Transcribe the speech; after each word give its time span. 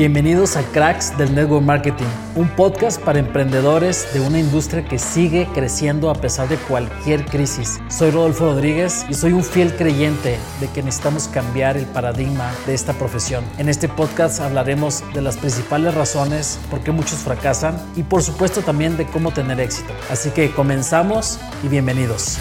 Bienvenidos 0.00 0.56
a 0.56 0.62
Cracks 0.62 1.18
del 1.18 1.34
Network 1.34 1.62
Marketing, 1.62 2.06
un 2.34 2.48
podcast 2.48 2.98
para 3.02 3.18
emprendedores 3.18 4.08
de 4.14 4.20
una 4.20 4.40
industria 4.40 4.82
que 4.82 4.98
sigue 4.98 5.46
creciendo 5.52 6.08
a 6.08 6.14
pesar 6.14 6.48
de 6.48 6.56
cualquier 6.56 7.26
crisis. 7.26 7.78
Soy 7.90 8.10
Rodolfo 8.10 8.46
Rodríguez 8.46 9.04
y 9.10 9.12
soy 9.12 9.34
un 9.34 9.44
fiel 9.44 9.76
creyente 9.76 10.38
de 10.58 10.68
que 10.68 10.82
necesitamos 10.82 11.28
cambiar 11.28 11.76
el 11.76 11.84
paradigma 11.84 12.50
de 12.66 12.72
esta 12.72 12.94
profesión. 12.94 13.44
En 13.58 13.68
este 13.68 13.90
podcast 13.90 14.40
hablaremos 14.40 15.04
de 15.12 15.20
las 15.20 15.36
principales 15.36 15.94
razones 15.94 16.58
por 16.70 16.80
qué 16.80 16.92
muchos 16.92 17.18
fracasan 17.18 17.76
y 17.94 18.02
por 18.02 18.22
supuesto 18.22 18.62
también 18.62 18.96
de 18.96 19.04
cómo 19.04 19.32
tener 19.32 19.60
éxito. 19.60 19.92
Así 20.10 20.30
que 20.30 20.50
comenzamos 20.50 21.38
y 21.62 21.68
bienvenidos. 21.68 22.38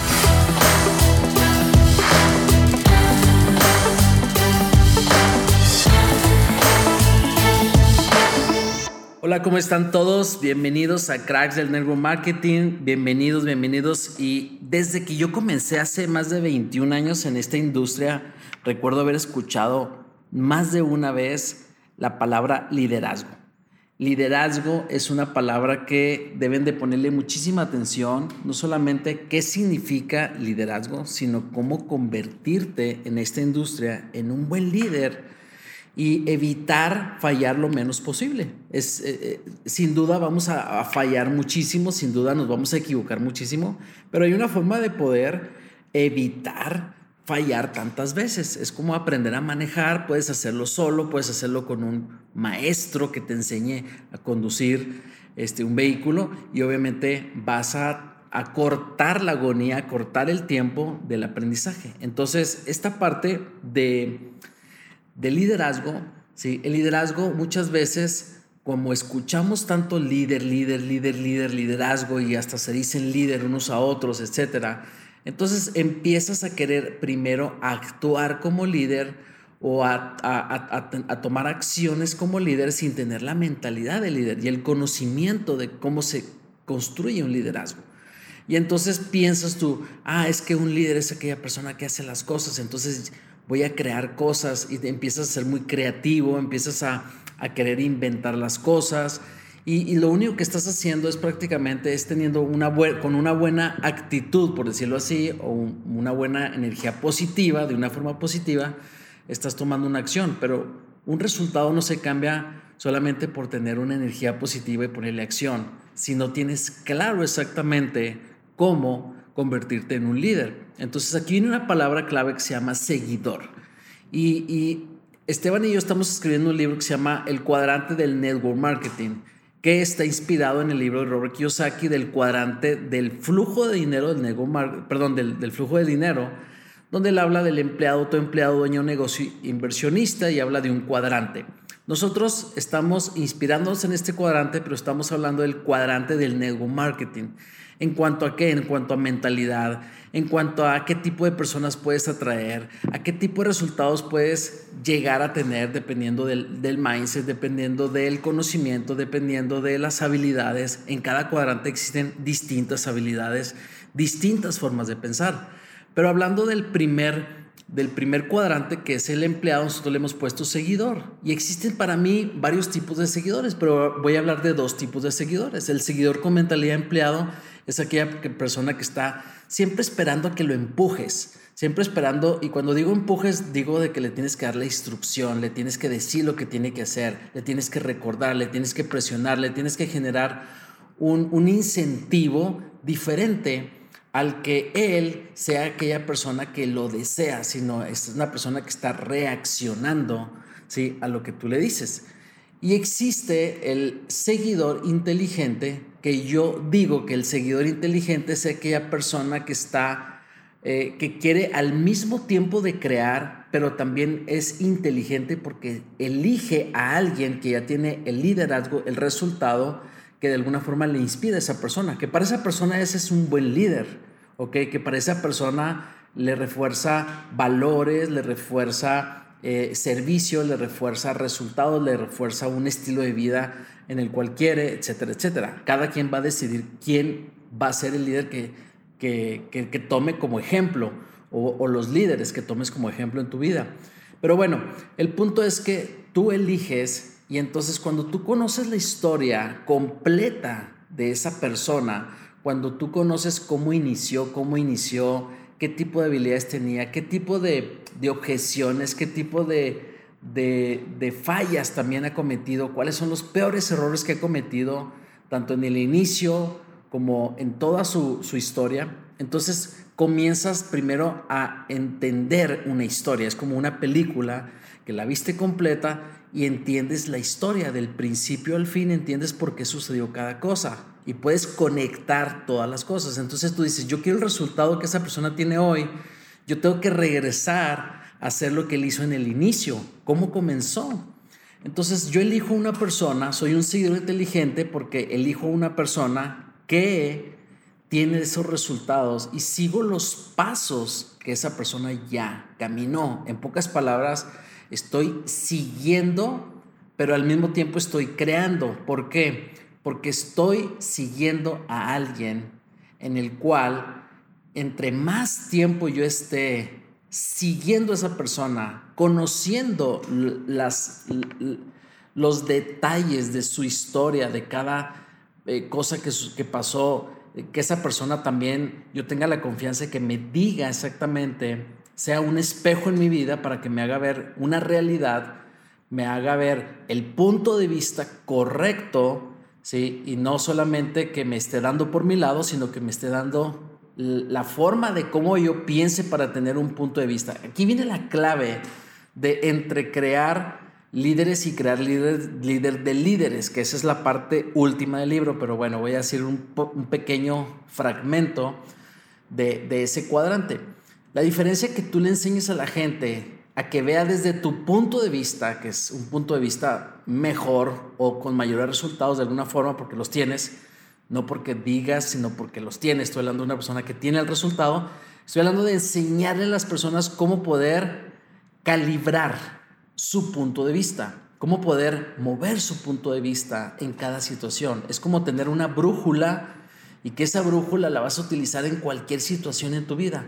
¿Cómo 9.44 9.58
están 9.58 9.92
todos? 9.92 10.42
Bienvenidos 10.42 11.10
a 11.10 11.26
Cracks 11.26 11.56
del 11.56 11.72
Network 11.72 12.00
Marketing. 12.00 12.80
Bienvenidos, 12.82 13.46
bienvenidos. 13.46 14.20
Y 14.20 14.58
desde 14.62 15.06
que 15.06 15.16
yo 15.16 15.32
comencé 15.32 15.80
hace 15.80 16.08
más 16.08 16.30
de 16.30 16.42
21 16.42 16.94
años 16.94 17.26
en 17.26 17.38
esta 17.38 17.56
industria, 17.56 18.34
recuerdo 18.66 19.02
haber 19.02 19.16
escuchado 19.16 20.06
más 20.32 20.74
de 20.74 20.82
una 20.82 21.12
vez 21.12 21.68
la 21.96 22.18
palabra 22.18 22.68
liderazgo. 22.72 23.30
Liderazgo 23.98 24.86
es 24.90 25.10
una 25.10 25.34
palabra 25.34 25.86
que 25.86 26.34
deben 26.38 26.66
de 26.66 26.74
ponerle 26.74 27.12
muchísima 27.12 27.62
atención, 27.62 28.28
no 28.44 28.54
solamente 28.54 29.28
qué 29.30 29.42
significa 29.42 30.34
liderazgo, 30.40 31.06
sino 31.06 31.52
cómo 31.52 31.88
convertirte 31.88 33.00
en 33.06 33.18
esta 33.18 33.42
industria 33.42 34.10
en 34.14 34.32
un 34.32 34.50
buen 34.50 34.72
líder 34.72 35.30
y 35.96 36.30
evitar 36.30 37.18
fallar 37.20 37.58
lo 37.58 37.70
menos 37.70 38.02
posible. 38.02 38.52
Es, 38.72 39.02
eh, 39.02 39.20
eh, 39.22 39.42
sin 39.66 39.94
duda 39.96 40.18
vamos 40.18 40.50
a, 40.50 40.84
fallar 40.86 41.30
muchísimo, 41.30 41.92
sin 41.92 42.14
duda 42.14 42.36
nos 42.36 42.48
vamos 42.48 42.74
a 42.74 42.78
equivocar 42.78 43.20
muchísimo, 43.20 43.78
pero 44.12 44.26
hay 44.26 44.34
una 44.34 44.48
forma 44.48 44.80
de 44.80 44.90
poder 44.90 45.52
evitar 45.94 46.96
fallar 47.26 47.74
tantas 47.74 48.14
veces. 48.14 48.58
Es 48.58 48.72
como 48.72 48.96
aprender 48.96 49.36
a 49.36 49.42
manejar, 49.42 50.08
puedes 50.08 50.30
hacerlo 50.30 50.66
solo, 50.66 51.10
puedes 51.10 51.30
hacerlo 51.30 51.66
con 51.66 51.84
un 51.84 52.20
maestro 52.34 53.12
que 53.12 53.22
te 53.22 53.34
enseñe 53.34 53.86
a 54.12 54.18
conducir 54.18 55.02
este, 55.36 55.64
un 55.64 55.76
vehículo 55.76 56.32
y 56.54 56.62
obviamente 56.62 57.32
vas 57.36 57.76
a, 57.76 58.24
a 58.32 58.54
cortar 58.54 59.24
la 59.24 59.34
agonía, 59.34 59.78
a 59.78 59.88
cortar 59.88 60.30
el 60.30 60.48
tiempo 60.48 61.00
del 61.08 61.24
aprendizaje. 61.24 61.94
Entonces, 62.00 62.64
esta 62.68 63.00
parte 63.00 63.42
de 63.64 64.32
de 65.20 65.32
liderazgo, 65.32 66.02
¿sí? 66.34 66.62
el 66.64 66.74
liderazgo 66.74 67.32
muchas 67.32 67.70
veces, 67.70 68.38
como 68.64 68.94
escuchamos 68.94 69.68
tanto 69.68 70.00
líder, 70.00 70.42
líder, 70.42 70.82
líder, 70.82 71.16
líder, 71.16 71.54
liderazgo 71.54 72.20
y 72.20 72.36
hasta 72.36 72.58
se 72.58 72.72
dicen 72.72 73.12
líder 73.12 73.44
unos 73.44 73.70
a 73.70 73.80
otros, 73.80 74.22
etcétera, 74.22 74.86
entonces 75.26 75.72
empiezas 75.76 76.44
a 76.44 76.56
querer 76.56 77.00
primero 77.00 77.58
actuar 77.62 78.40
como 78.40 78.66
líder 78.66 79.14
o 79.62 79.84
a, 79.84 80.16
a, 80.24 81.22
tomar 81.22 81.48
acciones 81.48 82.16
como 82.16 82.40
líder 82.40 82.72
sin 82.72 82.96
tener 82.96 83.22
la 83.22 83.36
mentalidad 83.36 84.02
de 84.02 84.12
líder 84.12 84.44
y 84.44 84.48
el 84.48 84.64
conocimiento 84.64 85.58
de 85.58 85.70
cómo 85.70 86.02
se 86.02 86.24
construye 86.64 87.24
un 87.24 87.34
liderazgo. 87.34 87.82
Y 88.48 88.56
entonces 88.56 89.00
piensas 89.00 89.58
tú, 89.58 89.86
ah, 90.06 90.30
es 90.30 90.42
que 90.42 90.56
un 90.56 90.74
líder 90.74 90.96
es 90.96 91.12
aquella 91.12 91.42
persona 91.42 91.76
que 91.76 91.86
hace 91.86 92.04
las 92.04 92.24
cosas, 92.24 92.58
entonces 92.58 93.12
voy 93.50 93.64
a 93.64 93.76
crear 93.76 94.16
cosas 94.16 94.68
y 94.70 94.88
empiezas 94.88 95.28
a 95.28 95.32
ser 95.32 95.46
muy 95.46 95.62
creativo, 95.62 96.38
empiezas 96.38 96.84
a, 96.84 97.04
querer 97.56 97.80
inventar 97.80 98.36
las 98.36 98.60
cosas 98.60 99.22
y, 99.66 99.96
lo 99.96 100.10
único 100.10 100.36
que 100.36 100.44
estás 100.44 100.68
haciendo 100.68 101.10
es 101.10 101.18
prácticamente 101.18 101.94
es 101.94 102.06
teniendo 102.06 102.42
una 102.42 102.74
con 103.00 103.16
una 103.16 103.32
buena 103.32 103.78
actitud, 103.82 104.54
por 104.54 104.68
decirlo 104.68 104.98
así, 104.98 105.32
o 105.42 105.52
una 105.52 106.12
buena 106.12 106.54
energía 106.54 107.02
positiva, 107.02 107.66
de 107.66 107.76
una 107.76 107.90
forma 107.90 108.20
positiva, 108.20 108.76
estás 109.28 109.56
tomando 109.56 109.88
una 109.88 110.00
acción, 110.00 110.38
pero 110.40 110.82
un 111.06 111.20
resultado 111.20 111.72
no 111.72 111.82
se 111.82 112.00
cambia 112.00 112.62
solamente 112.78 113.28
por 113.28 113.48
tener 113.48 113.80
una 113.80 113.96
energía 113.96 114.38
positiva 114.38 114.86
y 114.86 114.90
ponerle 114.90 115.24
acción, 115.24 115.68
si 115.94 116.14
no 116.14 116.34
tienes 116.34 116.72
claro 116.72 117.24
exactamente 117.24 118.20
cómo 118.56 119.16
convertirte 119.34 119.96
en 119.96 120.06
un 120.06 120.22
líder. 120.22 120.69
Entonces 120.80 121.14
aquí 121.16 121.34
viene 121.34 121.48
una 121.48 121.68
palabra 121.68 122.06
clave 122.08 122.34
que 122.34 122.40
se 122.40 122.54
llama 122.54 122.74
seguidor. 122.74 123.44
Y, 124.12 124.86
Esteban 125.28 125.64
y 125.64 125.72
yo 125.72 125.78
estamos 125.78 126.10
escribiendo 126.10 126.50
un 126.50 126.58
libro 126.58 126.76
que 126.76 126.82
se 126.82 126.96
llama 126.96 127.24
El 127.28 127.44
cuadrante 127.44 127.94
del 127.94 128.20
network 128.20 128.58
marketing, 128.58 129.18
que 129.62 129.84
está 129.84 130.04
inspirado 130.04 130.62
en 130.62 130.72
el 130.72 130.80
libro 130.80 131.02
de 131.02 131.06
Robert 131.06 131.36
Kiyosaki 131.36 131.88
del 131.88 132.10
cuadrante 132.10 132.76
del 132.76 133.12
flujo 133.12 133.68
de 133.68 133.76
dinero 133.76 134.12
del 134.12 134.24
network, 134.24 134.88
perdón, 134.88 135.16
del, 135.16 135.40
del 135.40 135.52
flujo 135.52 135.78
de 135.78 135.86
dinero, 135.86 136.32
donde 136.90 137.10
él 137.10 137.20
habla 137.20 137.44
del 137.44 137.60
empleado, 137.60 138.00
autoempleado, 138.00 138.58
dueño 138.58 138.82
negocio, 138.82 139.32
inversionista 139.44 140.32
y 140.32 140.40
habla 140.40 140.62
de 140.62 140.72
un 140.72 140.82
cuadrante. 140.82 141.46
Nosotros 141.86 142.54
estamos 142.56 143.12
inspirándonos 143.16 143.84
en 143.84 143.94
este 143.94 144.14
cuadrante, 144.14 144.62
pero 144.62 144.74
estamos 144.74 145.12
hablando 145.12 145.44
del 145.44 145.58
cuadrante 145.58 146.18
del 146.18 146.40
network 146.40 146.72
marketing. 146.72 147.30
¿En 147.80 147.94
cuanto 147.94 148.26
a 148.26 148.36
qué? 148.36 148.52
En 148.52 148.64
cuanto 148.64 148.94
a 148.94 148.98
mentalidad, 148.98 149.82
en 150.12 150.28
cuanto 150.28 150.68
a 150.68 150.84
qué 150.84 150.96
tipo 150.96 151.24
de 151.24 151.32
personas 151.32 151.78
puedes 151.78 152.10
atraer, 152.10 152.68
a 152.92 153.04
qué 153.04 153.14
tipo 153.14 153.42
de 153.42 153.48
resultados 153.48 154.04
puedes 154.04 154.68
llegar 154.84 155.22
a 155.22 155.32
tener 155.32 155.72
dependiendo 155.72 156.26
del, 156.26 156.62
del 156.62 156.78
mindset, 156.78 157.26
dependiendo 157.26 157.88
del 157.88 158.20
conocimiento, 158.20 158.96
dependiendo 158.96 159.62
de 159.62 159.80
las 159.80 160.02
habilidades. 160.02 160.84
En 160.88 161.00
cada 161.00 161.30
cuadrante 161.30 161.70
existen 161.70 162.14
distintas 162.20 162.86
habilidades, 162.88 163.56
distintas 163.94 164.60
formas 164.60 164.88
de 164.88 164.98
pensar. 164.98 165.50
Pero 165.94 166.10
hablando 166.10 166.46
del 166.46 166.66
primer 166.66 167.40
del 167.68 167.90
primer 167.90 168.28
cuadrante, 168.28 168.82
que 168.82 168.96
es 168.96 169.10
el 169.10 169.24
empleado, 169.24 169.64
nosotros 169.64 169.92
le 169.92 169.98
hemos 169.98 170.16
puesto 170.16 170.44
seguidor. 170.44 171.04
Y 171.24 171.32
existen 171.32 171.78
para 171.78 171.98
mí 171.98 172.32
varios 172.36 172.70
tipos 172.70 172.98
de 172.98 173.06
seguidores, 173.06 173.54
pero 173.54 174.02
voy 174.02 174.16
a 174.16 174.20
hablar 174.20 174.42
de 174.42 174.54
dos 174.54 174.76
tipos 174.76 175.04
de 175.04 175.12
seguidores. 175.12 175.70
El 175.70 175.82
seguidor 175.82 176.20
con 176.20 176.34
mentalidad 176.34 176.74
empleado 176.74 177.30
es 177.70 177.80
aquella 177.80 178.22
persona 178.38 178.76
que 178.76 178.82
está 178.82 179.24
siempre 179.48 179.82
esperando 179.82 180.30
a 180.30 180.36
que 180.36 180.44
lo 180.44 180.54
empujes, 180.54 181.40
siempre 181.54 181.84
esperando, 181.84 182.40
y 182.42 182.50
cuando 182.50 182.74
digo 182.74 182.92
empujes, 182.92 183.54
digo 183.54 183.80
de 183.80 183.92
que 183.92 184.02
le 184.02 184.10
tienes 184.10 184.38
que 184.38 184.46
dar 184.46 184.56
la 184.56 184.66
instrucción, 184.66 185.42
le 185.42 185.50
tienes 185.50 185.78
que 185.78 185.90
decir 185.90 186.26
lo 186.26 186.36
que 186.36 186.46
tiene 186.46 186.74
que 186.74 186.82
hacer, 186.82 187.20
le 187.34 187.42
tienes 187.42 187.70
que 187.70 187.80
recordar, 187.80 188.36
le 188.36 188.48
tienes 188.48 188.74
que 188.74 188.84
presionar, 188.84 189.40
le 189.40 189.50
tienes 189.50 189.78
que 189.78 189.88
generar 189.88 190.48
un, 190.98 191.30
un 191.32 191.48
incentivo 191.48 192.62
diferente 192.84 193.72
al 194.12 194.42
que 194.42 194.72
él 194.74 195.30
sea 195.34 195.66
aquella 195.66 196.06
persona 196.06 196.52
que 196.54 196.66
lo 196.66 196.90
desea, 196.90 197.44
sino 197.44 197.84
es 197.84 198.10
una 198.10 198.32
persona 198.32 198.64
que 198.64 198.70
está 198.70 198.94
reaccionando 198.94 200.32
¿sí? 200.68 200.98
a 201.02 201.08
lo 201.08 201.22
que 201.24 201.32
tú 201.32 201.48
le 201.48 201.60
dices. 201.60 202.06
Y 202.62 202.74
existe 202.74 203.72
el 203.72 204.02
seguidor 204.08 204.82
inteligente, 204.86 205.86
que 206.02 206.26
yo 206.26 206.66
digo 206.70 207.06
que 207.06 207.14
el 207.14 207.26
seguidor 207.26 207.68
inteligente 207.68 208.34
es 208.34 208.46
aquella 208.46 208.90
persona 208.90 209.46
que 209.46 209.54
está, 209.54 210.22
eh, 210.64 210.96
que 210.98 211.18
quiere 211.18 211.52
al 211.54 211.74
mismo 211.74 212.22
tiempo 212.22 212.62
de 212.62 212.80
crear, 212.80 213.48
pero 213.52 213.74
también 213.74 214.24
es 214.28 214.62
inteligente 214.62 215.38
porque 215.38 215.82
elige 215.98 216.70
a 216.74 216.96
alguien 216.96 217.40
que 217.40 217.52
ya 217.52 217.66
tiene 217.66 218.00
el 218.06 218.22
liderazgo, 218.22 218.84
el 218.86 218.96
resultado, 218.96 219.82
que 220.20 220.28
de 220.28 220.36
alguna 220.36 220.60
forma 220.60 220.88
le 220.88 221.00
inspira 221.00 221.36
a 221.36 221.40
esa 221.40 221.62
persona, 221.62 221.98
que 221.98 222.08
para 222.08 222.26
esa 222.26 222.44
persona 222.44 222.80
ese 222.80 222.98
es 222.98 223.12
un 223.12 223.30
buen 223.30 223.54
líder, 223.54 223.88
¿ok? 224.38 224.52
Que 224.72 224.80
para 224.80 224.98
esa 224.98 225.22
persona 225.22 225.96
le 226.16 226.36
refuerza 226.36 227.26
valores, 227.36 228.10
le 228.10 228.22
refuerza 228.22 229.29
eh, 229.42 229.74
servicio, 229.74 230.44
le 230.44 230.58
refuerza 230.58 231.14
resultados, 231.14 231.82
le 231.82 231.96
refuerza 231.96 232.48
un 232.48 232.68
estilo 232.68 233.02
de 233.02 233.14
vida 233.14 233.66
en 233.88 234.00
el 234.00 234.12
cual 234.12 234.36
quiere, 234.36 234.74
etcétera, 234.74 235.12
etcétera. 235.12 235.62
Cada 235.66 235.90
quien 235.92 236.12
va 236.14 236.20
a 236.20 236.22
decidir 236.22 236.66
quién 236.84 237.32
va 237.60 237.68
a 237.68 237.74
ser 237.74 237.96
el 237.96 238.06
líder 238.06 238.30
que, 238.30 238.52
que, 239.00 239.48
que, 239.50 239.80
tome 239.80 240.20
como 240.20 240.40
ejemplo 240.40 240.92
o, 241.32 241.56
o, 241.58 241.68
los 241.68 241.90
líderes 241.90 242.34
que 242.34 242.42
tomes 242.42 242.70
como 242.70 242.90
ejemplo 242.90 243.22
en 243.22 243.30
tu 243.30 243.40
vida. 243.40 243.68
Pero 244.22 244.36
bueno, 244.36 244.62
el 244.98 245.10
punto 245.14 245.44
es 245.44 245.62
que 245.62 246.06
tú 246.14 246.32
eliges 246.32 247.20
y 247.30 247.38
entonces 247.38 247.80
cuando 247.80 248.08
tú 248.08 248.24
conoces 248.24 248.68
la 248.68 248.76
historia 248.76 249.62
completa 249.66 250.76
de 250.90 251.12
esa 251.12 251.40
persona, 251.40 252.10
cuando 252.44 252.74
tú 252.74 252.92
conoces 252.92 253.40
cómo 253.40 253.74
inició, 253.74 254.34
cómo 254.34 254.58
inició, 254.58 255.30
qué 255.60 255.70
tipo 255.70 256.00
de 256.00 256.08
habilidades 256.08 256.48
tenía, 256.48 256.92
qué 256.92 257.02
tipo 257.02 257.40
de, 257.40 257.84
objeciones, 258.10 258.96
qué 258.96 259.06
tipo 259.06 259.44
de, 259.44 259.98
de, 260.22 261.12
fallas 261.12 261.72
también 261.76 262.06
ha 262.06 262.14
cometido, 262.14 262.74
cuáles 262.74 262.96
son 262.96 263.10
los 263.10 263.24
peores 263.24 263.70
errores 263.70 264.04
que 264.04 264.14
ha 264.14 264.20
cometido, 264.20 264.92
tanto 265.28 265.54
en 265.54 265.64
el 265.66 265.78
inicio 265.78 266.60
como 266.90 267.36
en 267.38 267.54
toda 267.60 267.84
su, 267.84 268.24
su 268.24 268.38
historia. 268.38 268.96
Entonces 269.20 269.86
comienzas 269.96 270.64
primero 270.64 271.26
a 271.30 271.66
entender 271.68 272.64
una 272.66 272.86
historia, 272.86 273.28
es 273.28 273.36
como 273.36 273.58
una 273.58 273.82
película 273.82 274.50
que 274.86 274.94
la 274.94 275.06
viste 275.06 275.36
completa 275.36 276.04
y 276.34 276.46
entiendes 276.46 277.10
la 277.10 277.18
historia 277.18 277.74
del 277.74 277.90
principio 277.90 278.56
al 278.56 278.66
fin, 278.66 278.92
entiendes 278.92 279.34
por 279.34 279.56
qué 279.56 279.66
sucedió 279.66 280.14
cada 280.14 280.40
cosa 280.40 280.89
y 281.10 281.16
puedes 281.16 281.48
conectar 281.48 282.46
todas 282.46 282.70
las 282.70 282.86
cosas. 282.86 283.18
Entonces 283.18 283.56
tú 283.56 283.64
dices, 283.64 283.88
yo 283.88 284.04
quiero 284.04 284.20
el 284.20 284.24
resultado 284.24 284.78
que 284.78 284.86
esa 284.86 285.00
persona 285.00 285.36
tiene 285.36 285.58
hoy, 285.58 285.90
yo 286.46 286.62
tengo 286.62 286.80
que 286.80 286.92
regresar 286.92 288.04
a 288.20 288.28
hacer 288.28 288.52
lo 288.52 288.68
que 288.68 288.76
él 288.76 288.86
hizo 288.86 289.02
en 289.02 289.14
el 289.14 289.28
inicio, 289.28 289.82
cómo 290.04 290.30
comenzó. 290.30 291.04
Entonces 291.64 292.12
yo 292.12 292.22
elijo 292.22 292.54
una 292.54 292.74
persona, 292.74 293.34
soy 293.34 293.56
un 293.56 293.64
seguidor 293.64 293.98
inteligente 293.98 294.66
porque 294.66 295.08
elijo 295.10 295.48
una 295.48 295.76
persona 295.76 296.54
que 296.68 297.40
tiene 297.88 298.20
esos 298.20 298.46
resultados 298.46 299.32
y 299.34 299.40
sigo 299.40 299.82
los 299.82 300.14
pasos 300.36 301.18
que 301.22 301.32
esa 301.32 301.58
persona 301.58 301.92
ya 302.08 302.54
caminó. 302.60 303.24
En 303.26 303.38
pocas 303.38 303.68
palabras, 303.68 304.28
estoy 304.70 305.24
siguiendo, 305.26 306.62
pero 306.98 307.16
al 307.16 307.24
mismo 307.24 307.50
tiempo 307.50 307.80
estoy 307.80 308.10
creando. 308.10 308.78
¿Por 308.86 309.10
qué? 309.10 309.58
Porque 309.84 310.10
estoy 310.10 310.70
siguiendo 310.80 311.64
a 311.68 311.94
alguien 311.94 312.52
en 313.00 313.18
el 313.18 313.34
cual 313.34 314.06
entre 314.54 314.92
más 314.92 315.50
tiempo 315.50 315.88
yo 315.88 316.04
esté 316.04 316.84
siguiendo 317.10 317.92
a 317.92 317.96
esa 317.96 318.18
persona, 318.18 318.92
conociendo 318.96 320.02
las, 320.48 321.06
los 322.14 322.46
detalles 322.46 323.34
de 323.34 323.42
su 323.42 323.64
historia, 323.64 324.30
de 324.30 324.48
cada 324.48 325.08
eh, 325.46 325.68
cosa 325.70 326.02
que, 326.02 326.12
que 326.36 326.46
pasó, 326.46 327.10
que 327.52 327.60
esa 327.60 327.82
persona 327.82 328.22
también 328.22 328.84
yo 328.94 329.08
tenga 329.08 329.28
la 329.28 329.42
confianza 329.42 329.86
de 329.86 329.92
que 329.92 330.00
me 330.00 330.18
diga 330.18 330.70
exactamente, 330.70 331.66
sea 331.96 332.22
un 332.22 332.38
espejo 332.38 332.90
en 332.90 333.00
mi 333.00 333.10
vida 333.10 333.42
para 333.42 333.62
que 333.62 333.70
me 333.70 333.82
haga 333.82 333.98
ver 333.98 334.34
una 334.38 334.60
realidad, 334.60 335.42
me 335.90 336.06
haga 336.06 336.36
ver 336.36 336.84
el 336.88 337.04
punto 337.04 337.58
de 337.58 337.68
vista 337.68 338.08
correcto, 338.26 339.29
¿sí? 339.70 340.02
Y 340.08 340.16
no 340.16 340.40
solamente 340.40 341.12
que 341.12 341.26
me 341.26 341.36
esté 341.36 341.62
dando 341.62 341.92
por 341.92 342.04
mi 342.04 342.16
lado, 342.16 342.42
sino 342.42 342.72
que 342.72 342.82
me 342.82 342.90
esté 342.90 343.08
dando 343.10 343.80
la 343.98 344.44
forma 344.44 344.92
de 344.94 345.12
cómo 345.12 345.38
yo 345.38 345.68
piense 345.68 346.04
para 346.04 346.34
tener 346.34 346.58
un 346.58 346.70
punto 346.70 347.02
de 347.02 347.06
vista. 347.06 347.38
Aquí 347.44 347.68
viene 347.68 347.86
la 347.86 348.10
clave 348.10 348.62
de 349.14 349.42
entre 349.44 349.92
crear 349.92 350.88
líderes 350.92 351.46
y 351.46 351.54
crear 351.54 351.80
líder, 351.80 352.44
líder 352.44 352.84
de 352.84 352.96
líderes, 352.96 353.52
que 353.52 353.62
esa 353.62 353.78
es 353.78 353.84
la 353.84 354.04
parte 354.04 354.50
última 354.56 355.02
del 355.02 355.10
libro, 355.10 355.38
pero 355.38 355.56
bueno, 355.56 355.78
voy 355.78 355.94
a 355.94 355.98
decir 355.98 356.24
un, 356.24 356.38
pequeño 356.90 357.46
fragmento 357.68 358.56
de, 359.30 359.68
de 359.70 359.84
ese 359.84 360.08
cuadrante. 360.08 360.60
La 361.14 361.22
diferencia 361.22 361.76
que 361.76 361.84
tú 361.84 362.00
le 362.00 362.10
enseñes 362.10 362.50
a 362.50 362.56
la 362.56 362.66
gente 362.66 363.39
a 363.60 363.70
que 363.70 363.82
vea 363.82 364.06
desde 364.06 364.32
tu 364.32 364.64
punto 364.64 365.02
de 365.02 365.10
vista, 365.10 365.60
que 365.60 365.68
es 365.68 365.92
un 365.92 366.06
punto 366.06 366.34
de 366.34 366.40
vista 366.40 367.02
mejor 367.06 367.94
o 367.98 368.22
con 368.22 368.34
mayores 368.34 368.68
resultados 368.68 369.18
de 369.18 369.24
alguna 369.24 369.46
forma 369.46 369.76
porque 369.76 369.98
los 369.98 370.10
tienes, 370.10 370.60
no 371.10 371.26
porque 371.26 371.56
digas, 371.56 372.06
sino 372.06 372.30
porque 372.38 372.62
los 372.62 372.80
tienes. 372.80 373.10
Estoy 373.10 373.20
hablando 373.20 373.44
de 373.44 373.48
una 373.48 373.56
persona 373.56 373.84
que 373.84 373.94
tiene 373.94 374.20
el 374.20 374.28
resultado. 374.28 374.90
Estoy 375.26 375.42
hablando 375.42 375.64
de 375.64 375.74
enseñarle 375.74 376.46
a 376.46 376.48
las 376.48 376.66
personas 376.66 377.10
cómo 377.10 377.44
poder 377.44 378.14
calibrar 378.64 379.38
su 379.96 380.32
punto 380.32 380.66
de 380.66 380.72
vista, 380.72 381.16
cómo 381.38 381.60
poder 381.60 382.16
mover 382.18 382.62
su 382.62 382.82
punto 382.82 383.12
de 383.12 383.20
vista 383.20 383.76
en 383.82 383.92
cada 383.92 384.22
situación. 384.22 384.86
Es 384.88 385.02
como 385.02 385.26
tener 385.26 385.50
una 385.50 385.68
brújula 385.68 386.56
y 387.04 387.10
que 387.10 387.24
esa 387.24 387.42
brújula 387.42 387.90
la 387.90 388.00
vas 388.00 388.20
a 388.20 388.22
utilizar 388.22 388.64
en 388.64 388.78
cualquier 388.78 389.20
situación 389.20 389.74
en 389.74 389.86
tu 389.86 389.98
vida. 389.98 390.28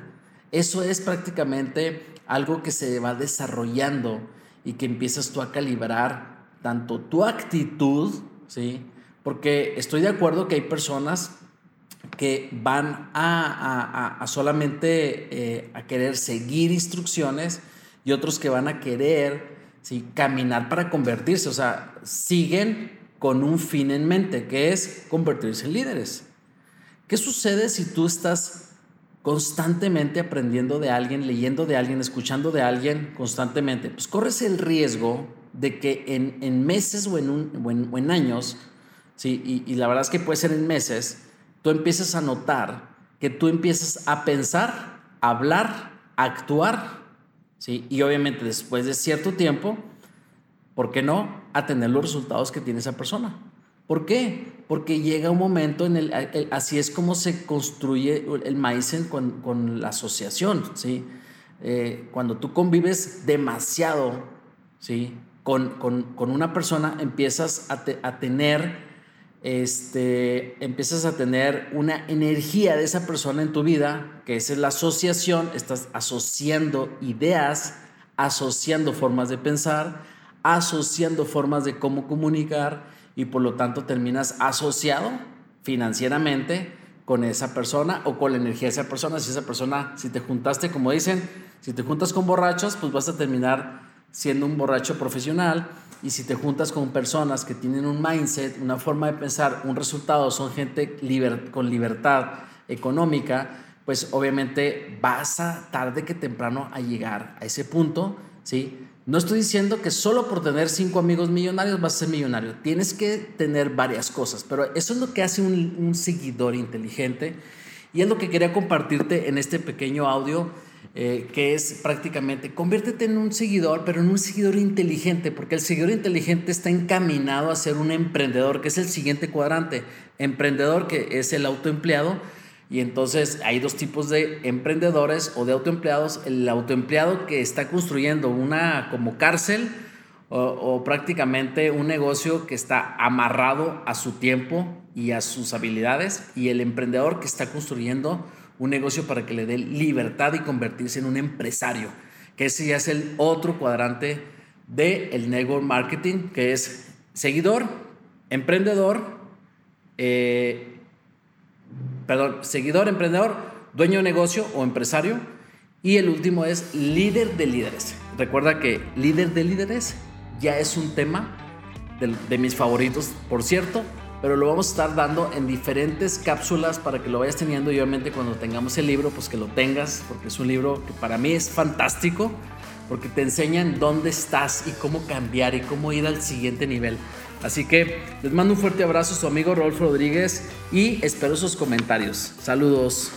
Eso 0.52 0.84
es 0.84 1.00
prácticamente 1.00 2.12
algo 2.32 2.64
que 2.64 2.72
se 2.72 3.00
va 3.00 3.14
desarrollando 3.14 4.22
y 4.64 4.74
que 4.74 4.86
empiezas 4.86 5.32
tú 5.32 5.42
a 5.42 5.52
calibrar 5.52 6.48
tanto 6.62 7.02
tu 7.02 7.26
actitud, 7.26 8.14
¿sí? 8.48 8.86
Porque 9.22 9.74
estoy 9.76 10.00
de 10.00 10.08
acuerdo 10.08 10.48
que 10.48 10.56
hay 10.56 10.62
personas 10.62 11.36
que 12.18 12.50
van 12.54 13.10
a, 13.14 14.24
solamente 14.28 15.28
eh, 15.30 15.72
a 15.74 15.86
querer 15.88 16.16
seguir 16.16 16.72
instrucciones 16.72 17.60
y 18.06 18.14
otros 18.14 18.40
que 18.40 18.48
van 18.50 18.70
a 18.70 18.80
querer 18.80 19.58
¿sí? 19.82 20.08
caminar 20.14 20.70
para 20.70 20.90
convertirse, 20.90 21.50
o 21.50 21.54
sea, 21.54 21.96
siguen 22.04 22.98
con 23.20 23.44
un 23.44 23.60
fin 23.60 23.92
en 23.92 24.08
mente, 24.08 24.48
que 24.48 24.72
es 24.72 25.06
convertirse 25.10 25.66
en 25.66 25.74
líderes. 25.74 26.24
¿Qué 27.08 27.18
sucede 27.18 27.68
si 27.68 27.86
tú 27.86 28.06
estás 28.06 28.71
constantemente 29.22 30.20
aprendiendo 30.20 30.80
de 30.80 30.90
alguien, 30.90 31.28
leyendo 31.28 31.66
de 31.66 31.78
alguien, 31.78 32.02
escuchando 32.02 32.52
de 32.52 32.62
alguien 32.62 33.14
constantemente? 33.16 33.90
Pues 33.90 34.08
corres 34.08 34.42
el 34.42 34.58
riesgo 34.58 35.28
de 35.54 35.80
que 35.80 36.06
en, 36.08 36.66
meses 36.66 37.08
o 37.08 37.18
en, 37.18 37.30
un, 37.30 37.92
en 37.98 38.12
años 38.12 38.58
¿sí? 39.22 39.64
Y, 39.68 39.76
la 39.76 39.88
verdad 39.88 40.02
es 40.02 40.10
que 40.10 40.20
puede 40.20 40.38
ser 40.38 40.52
en 40.52 40.66
meses, 40.66 41.28
tú 41.62 41.70
empiezas 41.70 42.16
a 42.16 42.22
notar 42.22 42.90
que 43.20 43.30
tú 43.30 43.50
empiezas 43.50 44.08
a 44.08 44.26
pensar, 44.26 45.04
a 45.22 45.30
hablar, 45.30 45.92
a 46.16 46.24
actuar, 46.24 47.02
¿sí? 47.60 47.86
Y 47.88 48.02
obviamente 48.02 48.44
después 48.44 48.88
de 48.88 48.96
cierto 48.96 49.34
tiempo, 49.34 49.78
¿por 50.74 50.92
qué 50.92 51.04
no? 51.04 51.40
A 51.54 51.68
tener 51.68 51.92
los 51.92 52.02
resultados 52.04 52.52
que 52.52 52.62
tiene 52.62 52.80
esa 52.80 52.98
persona. 52.98 53.38
¿Por 53.86 54.08
qué? 54.08 54.61
Porque 54.72 55.02
llega 55.02 55.30
un 55.30 55.38
momento 55.38 55.86
en 55.86 55.98
el, 55.98 56.48
así 56.50 56.80
es 56.80 56.92
como 56.92 57.14
se 57.14 57.46
construye 57.46 58.26
el 58.46 58.56
maíz 58.56 58.96
con, 59.10 59.42
con 59.42 59.82
la 59.82 59.90
asociación, 59.90 60.64
¿sí? 60.76 61.04
Eh, 61.62 62.08
cuando 62.14 62.38
tú 62.38 62.54
convives 62.54 63.26
demasiado, 63.26 64.24
¿sí? 64.80 65.18
Con, 65.44 65.72
con, 65.72 66.04
con 66.16 66.32
una 66.32 66.54
persona, 66.54 66.96
empiezas 67.02 67.70
a, 67.70 67.84
a 68.02 68.20
tener 68.22 68.78
este, 69.44 70.64
empiezas 70.64 71.04
a 71.04 71.18
tener 71.18 71.68
una 71.74 72.08
energía 72.08 72.78
de 72.78 72.86
esa 72.86 73.06
persona 73.06 73.42
en 73.42 73.52
tu 73.52 73.64
vida, 73.64 74.22
que 74.26 74.38
es 74.38 74.58
la 74.58 74.70
asociación, 74.70 75.50
estás 75.54 75.90
asociando 75.92 76.98
ideas, 77.02 77.76
asociando 78.16 78.94
formas 78.94 79.28
de 79.28 79.38
pensar, 79.38 80.04
asociando 80.44 81.26
formas 81.26 81.66
de 81.66 81.78
cómo 81.78 82.08
comunicar 82.08 83.01
y 83.22 83.26
por 83.26 83.44
lo 83.44 83.54
tanto 83.54 83.84
terminas 83.84 84.38
asociado 84.40 85.12
financieramente 85.62 86.74
con 87.06 87.24
esa 87.24 87.54
persona 87.54 88.02
o 88.06 88.18
con 88.18 88.32
la 88.32 88.40
energía 88.40 88.68
de 88.68 88.72
esa 88.72 88.90
persona. 88.90 89.20
Si 89.20 89.30
esa 89.30 89.44
persona, 89.44 89.94
si 89.96 90.10
te 90.10 90.20
juntaste, 90.20 90.72
como 90.72 90.90
dicen, 90.90 91.22
si 91.60 91.72
te 91.72 91.84
juntas 91.84 92.14
con 92.14 92.26
borrachos, 92.26 92.78
pues 92.78 92.92
vas 92.92 93.10
a 93.10 93.18
terminar 93.18 93.82
siendo 94.10 94.48
un 94.48 94.58
borracho 94.58 94.98
profesional 94.98 95.68
y 96.02 96.10
si 96.10 96.24
te 96.24 96.34
juntas 96.34 96.72
con 96.72 96.90
personas 96.90 97.46
que 97.46 97.54
tienen 97.54 97.86
un 97.86 98.02
mindset, 98.02 98.60
una 98.60 98.78
forma 98.78 99.06
de 99.06 99.14
pensar, 99.14 99.62
un 99.66 99.76
resultado, 99.76 100.32
son 100.32 100.52
gente 100.52 100.98
con 101.52 101.70
libertad 101.70 102.26
económica, 102.68 103.52
pues 103.86 104.10
obviamente 104.14 104.98
vas 105.00 105.40
a 105.40 105.70
tarde 105.70 106.06
que 106.06 106.16
temprano 106.16 106.72
a 106.74 106.80
llegar 106.80 107.38
a 107.40 107.46
ese 107.46 107.66
punto, 107.66 108.16
¿sí? 108.44 108.78
No 109.06 109.18
estoy 109.18 109.40
diciendo 109.40 109.82
que 109.82 109.90
solo 109.90 110.28
por 110.28 110.44
tener 110.44 110.70
cinco 110.70 111.00
amigos 111.00 111.30
millonarios 111.30 111.82
vas 111.82 111.96
a 111.96 111.98
ser 112.00 112.10
millonario. 112.10 112.56
Tienes 112.62 112.94
que 112.94 113.18
tener 113.18 113.72
varias 113.72 114.12
cosas, 114.12 114.46
pero 114.48 114.74
eso 114.76 114.94
es 114.94 115.00
lo 115.00 115.14
que 115.14 115.24
hace 115.24 115.42
un, 115.42 115.96
seguidor 115.96 116.54
inteligente 116.54 117.36
y 117.94 118.02
es 118.02 118.08
lo 118.08 118.18
que 118.18 118.30
quería 118.30 118.54
compartirte 118.54 119.28
en 119.28 119.38
este 119.38 119.60
pequeño 119.60 120.08
audio 120.08 120.52
eh, 120.94 121.30
que 121.34 121.54
es 121.54 121.80
prácticamente 121.82 122.54
conviértete 122.54 123.06
en 123.06 123.18
un 123.18 123.32
seguidor, 123.32 123.86
pero 123.86 124.02
en 124.02 124.10
un 124.10 124.18
seguidor 124.18 124.56
inteligente, 124.56 125.32
porque 125.32 125.56
el 125.56 125.62
seguidor 125.62 125.90
inteligente 125.90 126.52
está 126.52 126.70
encaminado 126.70 127.50
a 127.50 127.56
ser 127.56 127.78
un 127.78 127.92
emprendedor, 127.92 128.62
que 128.62 128.68
es 128.68 128.78
el 128.78 128.88
siguiente 128.88 129.30
cuadrante. 129.30 129.84
Emprendedor, 130.20 130.88
que 130.88 131.20
es 131.20 131.34
el 131.34 131.46
autoempleado, 131.46 132.20
y 132.72 132.80
entonces 132.80 133.42
hay 133.44 133.60
dos 133.60 133.76
tipos 133.76 134.08
de 134.08 134.40
emprendedores 134.44 135.34
o 135.36 135.44
de 135.44 135.52
autoempleados. 135.52 136.22
El 136.26 136.48
autoempleado 136.48 137.26
que 137.26 137.42
está 137.42 137.68
construyendo 137.68 138.30
una 138.30 138.88
como 138.90 139.18
cárcel 139.18 139.70
o, 140.30 140.40
o, 140.40 140.84
prácticamente 140.86 141.70
un 141.70 141.88
negocio 141.88 142.48
que 142.48 142.56
está 142.56 142.96
amarrado 142.96 143.84
a 143.86 143.94
su 143.94 144.14
tiempo 144.14 144.66
y 144.96 145.12
a 145.12 145.20
sus 145.20 145.54
habilidades. 145.54 146.32
Y 146.34 146.48
el 146.48 146.62
emprendedor 146.62 147.20
que 147.20 147.26
está 147.26 147.52
construyendo 147.52 148.26
un 148.58 148.70
negocio 148.70 149.04
para 149.04 149.26
que 149.26 149.34
le 149.34 149.46
dé 149.46 149.58
libertad 149.58 150.34
y 150.34 150.40
convertirse 150.40 151.00
en 151.00 151.06
un 151.06 151.18
empresario, 151.18 151.90
que 152.38 152.46
ese 152.46 152.68
ya 152.68 152.78
es 152.78 152.88
el 152.88 153.16
otro 153.18 153.60
cuadrante 153.60 154.24
del 154.68 155.10
el 155.12 155.30
network 155.30 155.64
marketing, 155.64 156.30
que 156.30 156.54
es 156.54 156.94
seguidor, 157.14 157.66
emprendedor, 158.30 159.20
eh, 159.98 160.71
perdón, 162.12 162.40
seguidor, 162.42 162.90
emprendedor, 162.90 163.38
dueño 163.72 164.00
de 164.00 164.04
negocio 164.04 164.46
o 164.54 164.64
empresario. 164.64 165.18
Y 165.82 165.96
el 165.96 166.10
último 166.10 166.44
es 166.44 166.76
líder 166.76 167.38
de 167.38 167.46
líderes. 167.46 167.96
Recuerda 168.18 168.60
que 168.60 168.82
líder 168.98 169.30
de 169.34 169.46
líderes 169.46 169.96
ya 170.42 170.60
es 170.60 170.76
un 170.76 170.94
tema 170.94 171.38
de, 172.02 172.14
de 172.28 172.38
mis 172.38 172.54
favoritos, 172.54 173.12
por 173.30 173.44
cierto, 173.44 173.82
pero 174.22 174.36
lo 174.36 174.50
vamos 174.50 174.68
a 174.68 174.72
estar 174.72 174.94
dando 174.94 175.32
en 175.34 175.48
diferentes 175.48 176.20
cápsulas 176.20 176.80
para 176.80 177.02
que 177.02 177.08
lo 177.08 177.20
vayas 177.20 177.38
teniendo 177.38 177.72
y 177.72 177.76
obviamente 177.80 178.12
cuando 178.12 178.36
tengamos 178.36 178.78
el 178.78 178.88
libro, 178.88 179.10
pues 179.12 179.30
que 179.30 179.38
lo 179.38 179.46
tengas, 179.46 180.04
porque 180.10 180.28
es 180.28 180.38
un 180.38 180.50
libro 180.50 180.86
que 180.86 180.92
para 180.92 181.18
mí 181.18 181.32
es 181.32 181.50
fantástico, 181.50 182.30
porque 182.92 183.08
te 183.08 183.22
enseña 183.22 183.62
en 183.62 183.80
dónde 183.80 184.10
estás 184.10 184.66
y 184.68 184.72
cómo 184.72 185.08
cambiar 185.08 185.56
y 185.56 185.62
cómo 185.62 185.94
ir 185.94 186.06
al 186.06 186.22
siguiente 186.22 186.68
nivel. 186.68 186.98
Así 187.42 187.66
que 187.66 188.02
les 188.22 188.34
mando 188.34 188.54
un 188.54 188.60
fuerte 188.60 188.84
abrazo 188.84 189.16
su 189.16 189.28
amigo 189.28 189.56
Rolfo 189.56 189.86
Rodríguez 189.86 190.50
y 190.74 191.00
espero 191.02 191.38
sus 191.38 191.56
comentarios. 191.56 192.34
Saludos. 192.42 193.14